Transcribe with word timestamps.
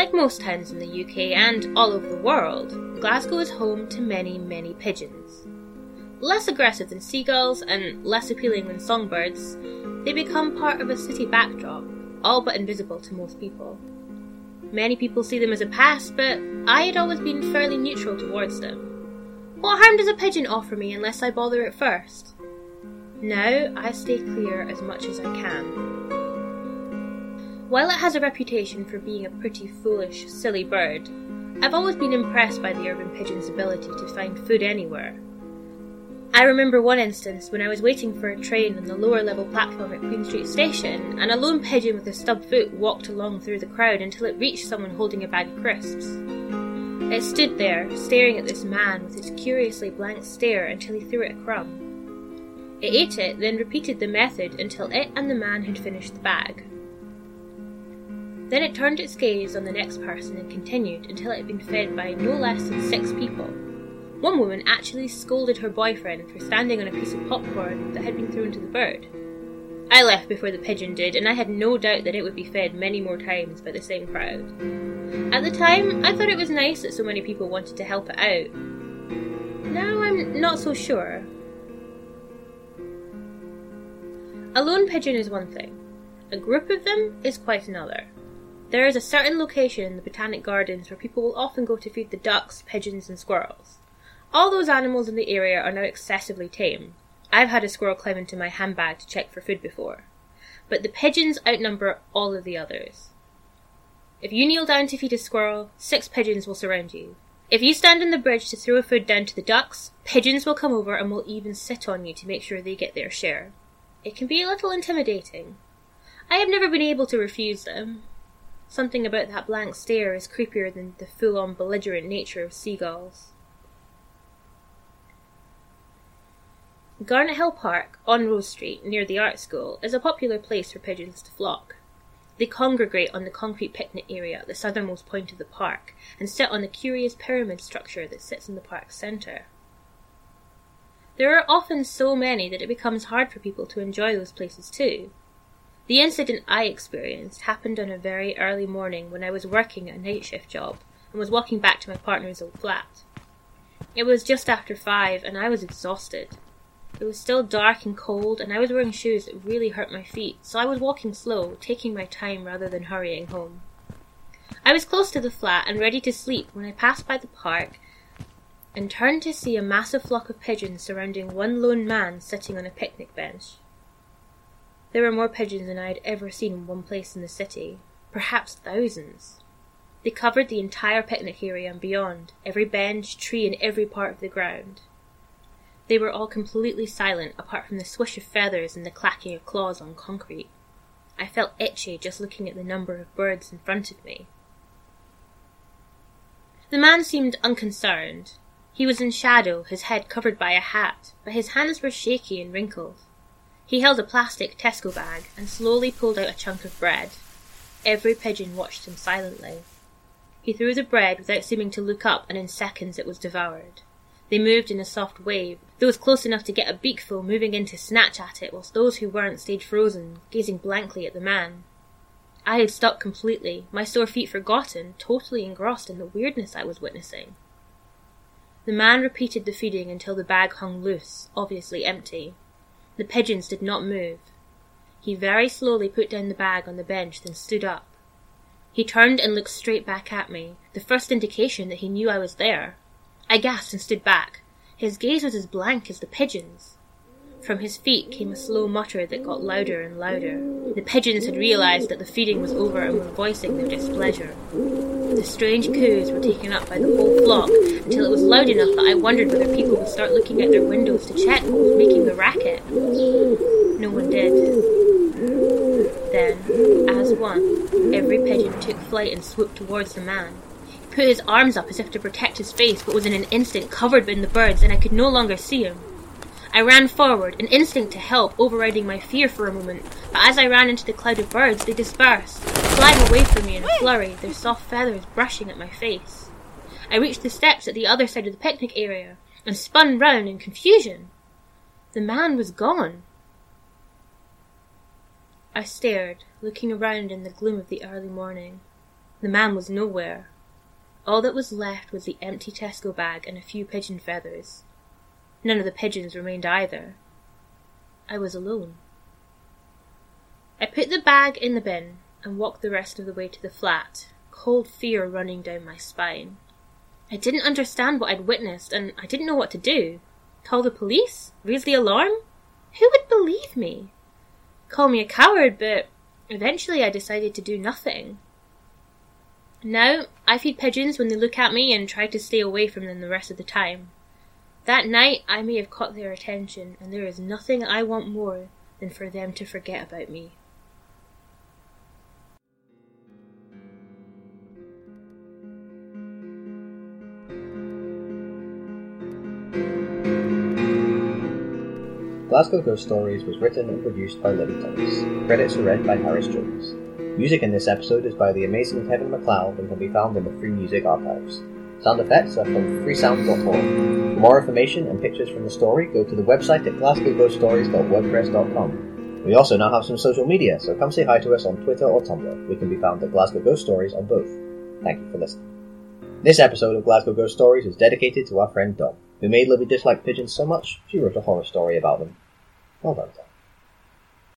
Like 0.00 0.14
most 0.14 0.40
towns 0.40 0.70
in 0.70 0.78
the 0.78 1.04
UK 1.04 1.36
and 1.36 1.76
all 1.76 1.92
over 1.92 2.08
the 2.08 2.22
world, 2.22 2.70
Glasgow 3.02 3.36
is 3.36 3.50
home 3.50 3.86
to 3.90 4.00
many, 4.00 4.38
many 4.38 4.72
pigeons. 4.72 5.46
Less 6.20 6.48
aggressive 6.48 6.88
than 6.88 7.02
seagulls 7.02 7.60
and 7.60 8.02
less 8.02 8.30
appealing 8.30 8.66
than 8.66 8.80
songbirds, 8.80 9.58
they 10.06 10.14
become 10.14 10.56
part 10.56 10.80
of 10.80 10.88
a 10.88 10.96
city 10.96 11.26
backdrop, 11.26 11.84
all 12.24 12.40
but 12.40 12.56
invisible 12.56 12.98
to 12.98 13.12
most 13.12 13.38
people. 13.38 13.78
Many 14.72 14.96
people 14.96 15.22
see 15.22 15.38
them 15.38 15.52
as 15.52 15.60
a 15.60 15.66
pest, 15.66 16.16
but 16.16 16.40
I 16.66 16.84
had 16.84 16.96
always 16.96 17.20
been 17.20 17.52
fairly 17.52 17.76
neutral 17.76 18.16
towards 18.16 18.58
them. 18.58 18.78
What 19.60 19.84
harm 19.84 19.98
does 19.98 20.08
a 20.08 20.14
pigeon 20.14 20.46
offer 20.46 20.76
me 20.76 20.94
unless 20.94 21.22
I 21.22 21.30
bother 21.30 21.62
it 21.66 21.74
first? 21.74 22.34
Now 23.20 23.74
I 23.76 23.92
stay 23.92 24.16
clear 24.16 24.62
as 24.62 24.80
much 24.80 25.04
as 25.04 25.20
I 25.20 25.24
can. 25.24 26.19
While 27.70 27.88
it 27.88 28.00
has 28.00 28.16
a 28.16 28.20
reputation 28.20 28.84
for 28.84 28.98
being 28.98 29.26
a 29.26 29.30
pretty 29.30 29.68
foolish, 29.68 30.26
silly 30.26 30.64
bird, 30.64 31.08
I've 31.62 31.72
always 31.72 31.94
been 31.94 32.12
impressed 32.12 32.60
by 32.60 32.72
the 32.72 32.88
urban 32.88 33.10
pigeon's 33.10 33.48
ability 33.48 33.86
to 33.86 34.12
find 34.12 34.36
food 34.36 34.60
anywhere. 34.60 35.16
I 36.34 36.42
remember 36.42 36.82
one 36.82 36.98
instance 36.98 37.52
when 37.52 37.62
I 37.62 37.68
was 37.68 37.80
waiting 37.80 38.12
for 38.12 38.30
a 38.30 38.36
train 38.36 38.76
on 38.76 38.86
the 38.86 38.96
lower 38.96 39.22
level 39.22 39.44
platform 39.44 39.92
at 39.92 40.00
Queen 40.00 40.24
Street 40.24 40.48
Station, 40.48 41.20
and 41.20 41.30
a 41.30 41.36
lone 41.36 41.62
pigeon 41.62 41.94
with 41.94 42.08
a 42.08 42.12
stub 42.12 42.44
foot 42.44 42.72
walked 42.72 43.06
along 43.06 43.38
through 43.38 43.60
the 43.60 43.66
crowd 43.66 44.00
until 44.00 44.26
it 44.26 44.36
reached 44.36 44.66
someone 44.66 44.96
holding 44.96 45.22
a 45.22 45.28
bag 45.28 45.46
of 45.46 45.60
crisps. 45.60 46.06
It 46.06 47.22
stood 47.22 47.56
there, 47.56 47.88
staring 47.96 48.36
at 48.36 48.48
this 48.48 48.64
man 48.64 49.04
with 49.04 49.16
its 49.16 49.30
curiously 49.40 49.90
blank 49.90 50.24
stare 50.24 50.66
until 50.66 50.96
he 50.98 51.04
threw 51.04 51.22
it 51.22 51.38
a 51.38 51.44
crumb. 51.44 52.78
It 52.80 52.92
ate 52.96 53.18
it, 53.18 53.38
then 53.38 53.58
repeated 53.58 54.00
the 54.00 54.08
method 54.08 54.58
until 54.58 54.88
it 54.90 55.12
and 55.14 55.30
the 55.30 55.36
man 55.36 55.62
had 55.62 55.78
finished 55.78 56.14
the 56.14 56.20
bag. 56.20 56.64
Then 58.50 58.64
it 58.64 58.74
turned 58.74 58.98
its 58.98 59.14
gaze 59.14 59.54
on 59.54 59.62
the 59.62 59.70
next 59.70 60.02
person 60.02 60.36
and 60.36 60.50
continued 60.50 61.08
until 61.08 61.30
it 61.30 61.36
had 61.36 61.46
been 61.46 61.60
fed 61.60 61.94
by 61.94 62.14
no 62.14 62.32
less 62.32 62.64
than 62.64 62.82
six 62.82 63.12
people. 63.12 63.46
One 64.20 64.40
woman 64.40 64.64
actually 64.66 65.06
scolded 65.06 65.56
her 65.58 65.70
boyfriend 65.70 66.28
for 66.28 66.40
standing 66.40 66.80
on 66.80 66.88
a 66.88 66.90
piece 66.90 67.12
of 67.12 67.28
popcorn 67.28 67.92
that 67.92 68.02
had 68.02 68.16
been 68.16 68.30
thrown 68.32 68.50
to 68.50 68.58
the 68.58 68.66
bird. 68.66 69.06
I 69.92 70.02
left 70.02 70.28
before 70.28 70.50
the 70.50 70.58
pigeon 70.58 70.96
did, 70.96 71.14
and 71.14 71.28
I 71.28 71.32
had 71.32 71.48
no 71.48 71.78
doubt 71.78 72.02
that 72.02 72.16
it 72.16 72.22
would 72.22 72.34
be 72.34 72.44
fed 72.44 72.74
many 72.74 73.00
more 73.00 73.16
times 73.16 73.60
by 73.60 73.70
the 73.70 73.80
same 73.80 74.08
crowd. 74.08 74.40
At 75.32 75.44
the 75.44 75.56
time, 75.56 76.04
I 76.04 76.12
thought 76.12 76.28
it 76.28 76.36
was 76.36 76.50
nice 76.50 76.82
that 76.82 76.92
so 76.92 77.04
many 77.04 77.22
people 77.22 77.48
wanted 77.48 77.76
to 77.76 77.84
help 77.84 78.10
it 78.10 78.18
out. 78.18 78.54
Now 79.64 80.02
I'm 80.02 80.40
not 80.40 80.58
so 80.58 80.74
sure. 80.74 81.24
A 84.56 84.62
lone 84.62 84.88
pigeon 84.88 85.14
is 85.14 85.30
one 85.30 85.52
thing, 85.52 85.78
a 86.32 86.36
group 86.36 86.68
of 86.68 86.84
them 86.84 87.16
is 87.22 87.38
quite 87.38 87.68
another. 87.68 88.08
There 88.70 88.86
is 88.86 88.94
a 88.94 89.00
certain 89.00 89.36
location 89.36 89.84
in 89.84 89.96
the 89.96 90.02
Botanic 90.02 90.44
Gardens 90.44 90.90
where 90.90 90.96
people 90.96 91.24
will 91.24 91.34
often 91.34 91.64
go 91.64 91.76
to 91.76 91.90
feed 91.90 92.12
the 92.12 92.16
ducks, 92.16 92.62
pigeons, 92.66 93.08
and 93.08 93.18
squirrels. 93.18 93.78
All 94.32 94.48
those 94.48 94.68
animals 94.68 95.08
in 95.08 95.16
the 95.16 95.28
area 95.28 95.60
are 95.60 95.72
now 95.72 95.82
excessively 95.82 96.48
tame. 96.48 96.94
I've 97.32 97.48
had 97.48 97.64
a 97.64 97.68
squirrel 97.68 97.96
climb 97.96 98.16
into 98.16 98.36
my 98.36 98.48
handbag 98.48 99.00
to 99.00 99.08
check 99.08 99.32
for 99.32 99.40
food 99.40 99.60
before. 99.60 100.04
But 100.68 100.84
the 100.84 100.88
pigeons 100.88 101.40
outnumber 101.44 101.98
all 102.14 102.32
of 102.32 102.44
the 102.44 102.56
others. 102.56 103.08
If 104.22 104.32
you 104.32 104.46
kneel 104.46 104.66
down 104.66 104.86
to 104.88 104.96
feed 104.96 105.12
a 105.14 105.18
squirrel, 105.18 105.70
six 105.76 106.06
pigeons 106.06 106.46
will 106.46 106.54
surround 106.54 106.94
you. 106.94 107.16
If 107.50 107.62
you 107.62 107.74
stand 107.74 108.02
on 108.02 108.10
the 108.10 108.18
bridge 108.18 108.50
to 108.50 108.56
throw 108.56 108.80
food 108.82 109.04
down 109.04 109.24
to 109.26 109.34
the 109.34 109.42
ducks, 109.42 109.90
pigeons 110.04 110.46
will 110.46 110.54
come 110.54 110.72
over 110.72 110.94
and 110.94 111.10
will 111.10 111.24
even 111.26 111.56
sit 111.56 111.88
on 111.88 112.06
you 112.06 112.14
to 112.14 112.28
make 112.28 112.44
sure 112.44 112.62
they 112.62 112.76
get 112.76 112.94
their 112.94 113.10
share. 113.10 113.50
It 114.04 114.14
can 114.14 114.28
be 114.28 114.42
a 114.42 114.46
little 114.46 114.70
intimidating. 114.70 115.56
I 116.30 116.36
have 116.36 116.48
never 116.48 116.68
been 116.68 116.82
able 116.82 117.06
to 117.06 117.18
refuse 117.18 117.64
them, 117.64 118.04
Something 118.70 119.04
about 119.04 119.28
that 119.30 119.48
blank 119.48 119.74
stare 119.74 120.14
is 120.14 120.28
creepier 120.28 120.72
than 120.72 120.94
the 120.98 121.06
full 121.06 121.36
on 121.40 121.54
belligerent 121.54 122.06
nature 122.06 122.44
of 122.44 122.52
seagulls. 122.52 123.32
Garnet 127.04 127.34
Hill 127.34 127.50
Park, 127.50 127.98
on 128.06 128.28
Rose 128.28 128.48
Street, 128.48 128.84
near 128.84 129.04
the 129.04 129.18
art 129.18 129.40
school, 129.40 129.80
is 129.82 129.92
a 129.92 129.98
popular 129.98 130.38
place 130.38 130.70
for 130.70 130.78
pigeons 130.78 131.20
to 131.22 131.32
flock. 131.32 131.74
They 132.38 132.46
congregate 132.46 133.10
on 133.12 133.24
the 133.24 133.30
concrete 133.30 133.72
picnic 133.72 134.04
area 134.08 134.38
at 134.38 134.46
the 134.46 134.54
southernmost 134.54 135.04
point 135.04 135.32
of 135.32 135.38
the 135.38 135.44
park 135.44 135.96
and 136.20 136.30
sit 136.30 136.48
on 136.48 136.60
the 136.60 136.68
curious 136.68 137.16
pyramid 137.18 137.60
structure 137.60 138.06
that 138.06 138.22
sits 138.22 138.48
in 138.48 138.54
the 138.54 138.60
park's 138.60 138.94
centre. 138.94 139.46
There 141.16 141.36
are 141.36 141.44
often 141.48 141.82
so 141.82 142.14
many 142.14 142.48
that 142.50 142.62
it 142.62 142.68
becomes 142.68 143.04
hard 143.06 143.32
for 143.32 143.40
people 143.40 143.66
to 143.66 143.80
enjoy 143.80 144.14
those 144.14 144.30
places 144.30 144.70
too. 144.70 145.10
The 145.90 146.00
incident 146.00 146.44
I 146.46 146.66
experienced 146.66 147.40
happened 147.40 147.80
on 147.80 147.90
a 147.90 147.98
very 147.98 148.38
early 148.38 148.64
morning 148.64 149.10
when 149.10 149.24
I 149.24 149.32
was 149.32 149.44
working 149.44 149.90
a 149.90 149.98
night 149.98 150.24
shift 150.24 150.48
job 150.48 150.78
and 151.10 151.18
was 151.18 151.32
walking 151.32 151.58
back 151.58 151.80
to 151.80 151.90
my 151.90 151.96
partner's 151.96 152.40
old 152.40 152.60
flat. 152.60 153.02
It 153.96 154.04
was 154.04 154.22
just 154.22 154.48
after 154.48 154.76
five 154.76 155.24
and 155.24 155.36
I 155.36 155.48
was 155.48 155.64
exhausted. 155.64 156.28
It 157.00 157.04
was 157.04 157.18
still 157.18 157.42
dark 157.42 157.84
and 157.84 157.96
cold 157.96 158.40
and 158.40 158.52
I 158.52 158.60
was 158.60 158.70
wearing 158.70 158.92
shoes 158.92 159.24
that 159.24 159.44
really 159.44 159.70
hurt 159.70 159.90
my 159.90 160.04
feet, 160.04 160.36
so 160.42 160.60
I 160.60 160.64
was 160.64 160.78
walking 160.78 161.12
slow, 161.12 161.56
taking 161.60 161.92
my 161.92 162.04
time 162.04 162.44
rather 162.44 162.68
than 162.68 162.84
hurrying 162.84 163.26
home. 163.26 163.60
I 164.64 164.72
was 164.72 164.84
close 164.84 165.10
to 165.10 165.20
the 165.20 165.28
flat 165.28 165.64
and 165.66 165.80
ready 165.80 166.00
to 166.02 166.12
sleep 166.12 166.50
when 166.52 166.66
I 166.66 166.70
passed 166.70 167.08
by 167.08 167.18
the 167.18 167.26
park 167.26 167.80
and 168.76 168.88
turned 168.88 169.24
to 169.24 169.34
see 169.34 169.56
a 169.56 169.60
massive 169.60 170.04
flock 170.04 170.30
of 170.30 170.38
pigeons 170.38 170.82
surrounding 170.82 171.34
one 171.34 171.60
lone 171.60 171.84
man 171.84 172.20
sitting 172.20 172.56
on 172.56 172.64
a 172.64 172.70
picnic 172.70 173.12
bench. 173.16 173.54
There 174.92 175.02
were 175.02 175.12
more 175.12 175.28
pigeons 175.28 175.66
than 175.66 175.78
I 175.78 175.88
had 175.88 176.00
ever 176.04 176.30
seen 176.30 176.52
in 176.52 176.66
one 176.66 176.82
place 176.82 177.14
in 177.14 177.22
the 177.22 177.28
city, 177.28 177.78
perhaps 178.10 178.54
thousands. 178.54 179.40
They 180.02 180.10
covered 180.10 180.48
the 180.48 180.58
entire 180.58 181.02
picnic 181.02 181.42
area 181.42 181.70
and 181.70 181.80
beyond, 181.80 182.32
every 182.44 182.64
bench, 182.64 183.16
tree, 183.16 183.46
and 183.46 183.56
every 183.60 183.86
part 183.86 184.14
of 184.14 184.20
the 184.20 184.28
ground. 184.28 184.80
They 185.88 185.98
were 185.98 186.10
all 186.10 186.26
completely 186.26 186.86
silent, 186.86 187.34
apart 187.38 187.66
from 187.66 187.78
the 187.78 187.84
swish 187.84 188.16
of 188.16 188.24
feathers 188.24 188.76
and 188.76 188.86
the 188.86 188.90
clacking 188.90 189.34
of 189.34 189.44
claws 189.44 189.80
on 189.80 189.94
concrete. 189.94 190.48
I 191.18 191.26
felt 191.26 191.52
itchy 191.58 191.98
just 191.98 192.20
looking 192.20 192.48
at 192.48 192.54
the 192.54 192.64
number 192.64 192.96
of 192.96 193.14
birds 193.14 193.52
in 193.52 193.58
front 193.58 193.90
of 193.90 194.02
me. 194.04 194.26
The 196.70 196.78
man 196.78 197.04
seemed 197.04 197.36
unconcerned. 197.42 198.32
He 198.72 198.86
was 198.86 199.00
in 199.00 199.10
shadow, 199.10 199.64
his 199.64 199.82
head 199.82 200.08
covered 200.08 200.38
by 200.38 200.52
a 200.52 200.60
hat, 200.60 201.12
but 201.24 201.32
his 201.32 201.48
hands 201.48 201.82
were 201.82 201.90
shaky 201.90 202.40
and 202.40 202.52
wrinkled. 202.52 203.00
He 203.70 203.82
held 203.82 204.00
a 204.00 204.02
plastic 204.02 204.58
Tesco 204.58 204.92
bag 204.92 205.26
and 205.36 205.48
slowly 205.48 205.92
pulled 205.92 206.18
out 206.18 206.28
a 206.28 206.34
chunk 206.34 206.64
of 206.64 206.76
bread. 206.80 207.10
Every 207.86 208.16
pigeon 208.16 208.56
watched 208.56 208.84
him 208.84 208.96
silently. 208.96 209.62
He 210.42 210.52
threw 210.52 210.74
the 210.74 210.82
bread 210.82 211.20
without 211.20 211.44
seeming 211.44 211.70
to 211.70 211.80
look 211.80 212.04
up, 212.04 212.26
and 212.28 212.36
in 212.36 212.48
seconds 212.48 212.98
it 212.98 213.06
was 213.06 213.16
devoured. 213.16 213.82
They 214.28 214.40
moved 214.40 214.72
in 214.72 214.80
a 214.80 214.84
soft 214.84 215.20
wave, 215.20 215.60
those 215.78 215.96
close 215.96 216.26
enough 216.26 216.42
to 216.46 216.52
get 216.52 216.68
a 216.68 216.74
beakful 216.74 217.22
moving 217.22 217.54
in 217.54 217.64
to 217.66 217.78
snatch 217.78 218.18
at 218.18 218.42
it, 218.42 218.52
whilst 218.52 218.74
those 218.74 218.96
who 218.96 219.08
weren't 219.08 219.38
stayed 219.38 219.62
frozen, 219.62 220.18
gazing 220.32 220.56
blankly 220.56 221.06
at 221.06 221.12
the 221.12 221.20
man. 221.20 221.62
I 222.44 222.58
had 222.58 222.72
stopped 222.72 222.98
completely, 222.98 223.68
my 223.70 223.84
sore 223.84 224.08
feet 224.08 224.30
forgotten, 224.30 224.96
totally 224.98 225.44
engrossed 225.44 225.88
in 225.88 225.98
the 225.98 226.06
weirdness 226.06 226.56
I 226.56 226.64
was 226.64 226.80
witnessing. 226.80 227.36
The 228.64 228.72
man 228.72 229.00
repeated 229.00 229.44
the 229.44 229.52
feeding 229.52 229.92
until 229.92 230.16
the 230.16 230.24
bag 230.24 230.54
hung 230.54 230.82
loose, 230.82 231.28
obviously 231.36 231.84
empty. 231.84 232.34
The 233.00 233.06
pigeons 233.06 233.48
did 233.48 233.62
not 233.62 233.82
move. 233.82 234.18
He 235.00 235.14
very 235.14 235.48
slowly 235.48 235.88
put 235.88 236.10
down 236.10 236.28
the 236.28 236.34
bag 236.34 236.68
on 236.68 236.76
the 236.76 236.84
bench, 236.84 237.22
then 237.22 237.32
stood 237.32 237.64
up. 237.64 237.86
He 238.74 238.84
turned 238.84 239.20
and 239.20 239.34
looked 239.34 239.48
straight 239.48 239.86
back 239.86 240.12
at 240.12 240.28
me, 240.28 240.56
the 240.74 240.80
first 240.80 241.10
indication 241.10 241.70
that 241.70 241.78
he 241.78 241.88
knew 241.88 242.10
I 242.10 242.18
was 242.18 242.34
there. 242.34 242.76
I 243.26 243.38
gasped 243.38 243.72
and 243.72 243.80
stood 243.80 244.04
back. 244.04 244.42
His 244.76 244.98
gaze 244.98 245.24
was 245.24 245.34
as 245.34 245.46
blank 245.46 245.88
as 245.88 246.00
the 246.00 246.06
pigeons. 246.06 246.76
From 247.40 247.60
his 247.60 247.78
feet 247.78 248.10
came 248.10 248.32
a 248.32 248.36
slow 248.36 248.68
mutter 248.68 249.06
that 249.06 249.24
got 249.24 249.42
louder 249.42 249.80
and 249.80 249.98
louder. 249.98 250.38
The 250.74 250.82
pigeons 250.82 251.24
had 251.24 251.38
realized 251.38 251.88
that 251.88 252.00
the 252.00 252.04
feeding 252.04 252.42
was 252.42 252.52
over 252.52 252.82
and 252.82 252.98
were 252.98 253.12
voicing 253.12 253.56
their 253.56 253.66
displeasure. 253.66 254.36
The 255.20 255.26
strange 255.26 255.66
coos 255.66 256.10
were 256.10 256.18
taken 256.18 256.50
up 256.50 256.66
by 256.66 256.78
the 256.78 256.96
whole 256.96 257.14
flock 257.22 257.50
until 257.50 258.06
it 258.06 258.10
was 258.10 258.22
loud 258.22 258.48
enough 258.48 258.74
that 258.74 258.86
I 258.88 258.94
wondered 258.94 259.28
whether 259.28 259.54
people 259.54 259.76
would 259.76 259.86
start 259.86 260.12
looking 260.12 260.42
out 260.42 260.50
their 260.50 260.62
windows 260.62 261.04
to 261.08 261.12
check 261.12 261.42
what 261.42 261.60
was 261.60 261.76
making 261.76 262.06
the 262.06 262.14
racket. 262.14 262.64
No 262.70 263.90
one 263.90 264.08
did. 264.08 264.32
Then, 266.10 266.88
as 266.88 267.12
one, 267.12 267.68
every 267.94 268.16
pigeon 268.16 268.58
took 268.60 268.80
flight 268.84 269.12
and 269.12 269.22
swooped 269.22 269.56
towards 269.56 269.92
the 269.92 270.00
man. 270.00 270.32
He 270.66 270.78
put 270.86 271.04
his 271.04 271.20
arms 271.28 271.58
up 271.58 271.68
as 271.68 271.78
if 271.78 271.90
to 271.90 272.00
protect 272.00 272.38
his 272.38 272.50
face, 272.50 272.82
but 272.82 272.94
was 272.94 273.04
in 273.04 273.12
an 273.12 273.24
instant 273.24 273.70
covered 273.70 274.08
in 274.08 274.22
the 274.22 274.26
birds, 274.26 274.62
and 274.62 274.72
I 274.72 274.76
could 274.76 274.92
no 274.92 275.10
longer 275.10 275.36
see 275.36 275.64
him. 275.64 275.78
I 276.54 276.62
ran 276.62 276.88
forward, 276.88 277.36
an 277.38 277.46
instinct 277.48 277.92
to 277.92 277.98
help 277.98 278.40
overriding 278.40 278.86
my 278.86 278.98
fear 278.98 279.28
for 279.28 279.46
a 279.48 279.52
moment, 279.52 279.82
but 280.12 280.22
as 280.22 280.38
I 280.38 280.46
ran 280.46 280.70
into 280.70 280.86
the 280.86 280.94
cloud 280.94 281.18
of 281.18 281.28
birds, 281.28 281.66
they 281.66 281.74
dispersed, 281.74 282.42
flying 282.80 283.08
away 283.08 283.24
from 283.24 283.44
me 283.44 283.56
in 283.56 283.64
a 283.64 283.68
flurry, 283.78 284.14
their 284.22 284.32
soft 284.32 284.64
feathers 284.70 285.04
brushing 285.14 285.50
at 285.50 285.58
my 285.58 285.68
face. 285.68 286.30
I 286.90 286.96
reached 286.96 287.22
the 287.22 287.28
steps 287.28 287.68
at 287.68 287.74
the 287.74 287.86
other 287.86 288.06
side 288.06 288.26
of 288.26 288.32
the 288.32 288.38
picnic 288.38 288.72
area 288.74 289.18
and 289.44 289.54
spun 289.54 289.98
round 289.98 290.30
in 290.30 290.38
confusion. 290.38 291.10
The 291.92 292.00
man 292.00 292.38
was 292.38 292.50
gone. 292.50 293.02
I 295.54 295.62
stared, 295.62 296.24
looking 296.40 296.72
around 296.72 297.12
in 297.12 297.22
the 297.22 297.28
gloom 297.28 297.60
of 297.60 297.68
the 297.68 297.84
early 297.84 298.08
morning. 298.08 298.60
The 299.20 299.28
man 299.28 299.54
was 299.54 299.68
nowhere. 299.68 300.30
All 301.06 301.20
that 301.20 301.34
was 301.34 301.52
left 301.52 301.92
was 301.92 302.06
the 302.06 302.16
empty 302.22 302.50
Tesco 302.50 302.96
bag 302.96 303.28
and 303.28 303.36
a 303.36 303.42
few 303.42 303.66
pigeon 303.66 303.98
feathers. 303.98 304.62
None 305.44 305.58
of 305.58 305.66
the 305.66 305.70
pigeons 305.70 306.16
remained 306.16 306.46
either. 306.46 306.94
I 308.08 308.16
was 308.16 308.34
alone. 308.34 308.76
I 310.58 310.64
put 310.64 310.88
the 310.88 311.02
bag 311.02 311.36
in 311.36 311.54
the 311.54 311.60
bin 311.60 311.98
and 312.24 312.38
walked 312.38 312.62
the 312.62 312.70
rest 312.70 312.98
of 312.98 313.06
the 313.06 313.12
way 313.12 313.28
to 313.28 313.42
the 313.42 313.50
flat, 313.50 314.08
cold 314.30 314.68
fear 314.68 315.06
running 315.06 315.42
down 315.42 315.64
my 315.64 315.76
spine. 315.76 316.36
I 317.10 317.16
didn't 317.16 317.46
understand 317.46 318.00
what 318.00 318.10
I'd 318.10 318.26
witnessed, 318.26 318.72
and 318.72 318.92
I 318.96 319.06
didn't 319.06 319.26
know 319.26 319.34
what 319.34 319.50
to 319.52 319.58
do. 319.58 320.00
Call 320.44 320.62
the 320.62 320.70
police? 320.70 321.32
Raise 321.44 321.64
the 321.64 321.74
alarm? 321.74 322.12
Who 322.78 322.88
would 322.90 323.08
believe 323.08 323.56
me? 323.56 323.92
Call 324.68 324.88
me 324.88 325.00
a 325.00 325.04
coward, 325.04 325.58
but 325.58 325.88
eventually 326.28 326.84
I 326.84 326.90
decided 326.90 327.34
to 327.34 327.42
do 327.42 327.58
nothing. 327.58 328.18
Now, 329.62 330.04
I 330.26 330.38
feed 330.38 330.58
pigeons 330.58 330.98
when 330.98 331.08
they 331.08 331.16
look 331.16 331.38
at 331.38 331.52
me 331.52 331.74
and 331.74 331.88
try 331.88 332.06
to 332.06 332.18
stay 332.18 332.40
away 332.40 332.68
from 332.68 332.86
them 332.86 333.00
the 333.00 333.08
rest 333.08 333.30
of 333.30 333.36
the 333.36 333.42
time. 333.42 333.90
That 334.64 334.86
night 334.86 335.22
I 335.28 335.42
may 335.42 335.56
have 335.56 335.68
caught 335.68 335.94
their 335.94 336.12
attention, 336.12 336.76
and 336.80 336.92
there 336.92 337.04
is 337.04 337.18
nothing 337.18 337.64
I 337.64 337.82
want 337.82 338.08
more 338.08 338.48
than 338.78 338.90
for 338.90 339.10
them 339.10 339.32
to 339.34 339.44
forget 339.44 339.88
about 339.88 340.08
me. 340.08 340.32
Glasgow 352.30 352.62
Ghost 352.62 352.84
Stories 352.84 353.24
was 353.24 353.36
written 353.38 353.68
and 353.68 353.82
produced 353.82 354.22
by 354.22 354.30
Libby 354.30 354.62
Thomas. 354.62 355.02
Credits 355.26 355.56
are 355.56 355.62
read 355.62 355.84
by 355.84 355.96
Harris 355.96 356.28
Jones. 356.28 356.74
Music 357.18 357.42
in 357.42 357.50
this 357.50 357.66
episode 357.66 358.06
is 358.06 358.14
by 358.14 358.32
the 358.32 358.44
amazing 358.44 358.86
Kevin 358.86 359.10
MacLeod 359.10 359.58
and 359.58 359.68
can 359.68 359.80
be 359.80 359.88
found 359.88 360.16
in 360.16 360.22
the 360.22 360.30
Free 360.38 360.50
Music 360.50 360.84
Archives. 360.84 361.42
Sound 361.82 361.98
effects 361.98 362.36
are 362.36 362.44
from 362.44 362.84
freesound.org. 362.84 364.14
For 364.14 364.20
more 364.20 364.38
information 364.38 364.86
and 364.86 365.02
pictures 365.02 365.28
from 365.28 365.42
the 365.42 365.50
story, 365.50 365.86
go 365.86 366.04
to 366.04 366.14
the 366.14 366.22
website 366.22 366.64
at 366.68 366.74
glasgowghoststories.wordpress.com. 366.74 369.24
We 369.26 369.34
also 369.34 369.56
now 369.56 369.72
have 369.72 369.84
some 369.84 369.98
social 369.98 370.24
media, 370.24 370.60
so 370.60 370.76
come 370.76 370.92
say 370.92 371.02
hi 371.02 371.18
to 371.18 371.34
us 371.34 371.46
on 371.46 371.56
Twitter 371.64 371.86
or 371.86 372.00
Tumblr. 372.00 372.48
We 372.48 372.54
can 372.54 372.70
be 372.70 372.76
found 372.76 373.02
at 373.02 373.10
Glasgow 373.10 373.40
Ghost 373.40 373.62
Stories 373.62 373.92
on 373.92 374.06
both. 374.06 374.30
Thank 374.84 375.00
you 375.00 375.10
for 375.10 375.18
listening. 375.18 375.59
This 376.22 376.38
episode 376.38 376.76
of 376.76 376.84
Glasgow 376.84 377.14
Ghost 377.14 377.32
Stories 377.32 377.64
is 377.64 377.76
dedicated 377.76 378.26
to 378.26 378.40
our 378.40 378.48
friend 378.48 378.76
Dom, 378.76 378.94
who 379.22 379.30
made 379.30 379.48
Libby 379.48 379.64
dislike 379.64 380.04
pigeons 380.04 380.34
so 380.34 380.44
much 380.44 380.78
she 380.86 380.98
wrote 380.98 381.16
a 381.16 381.22
horror 381.22 381.44
story 381.44 381.78
about 381.78 381.98
them. 381.98 382.14
Well 382.82 382.92
done, 382.92 383.08
Dom. 383.16 383.24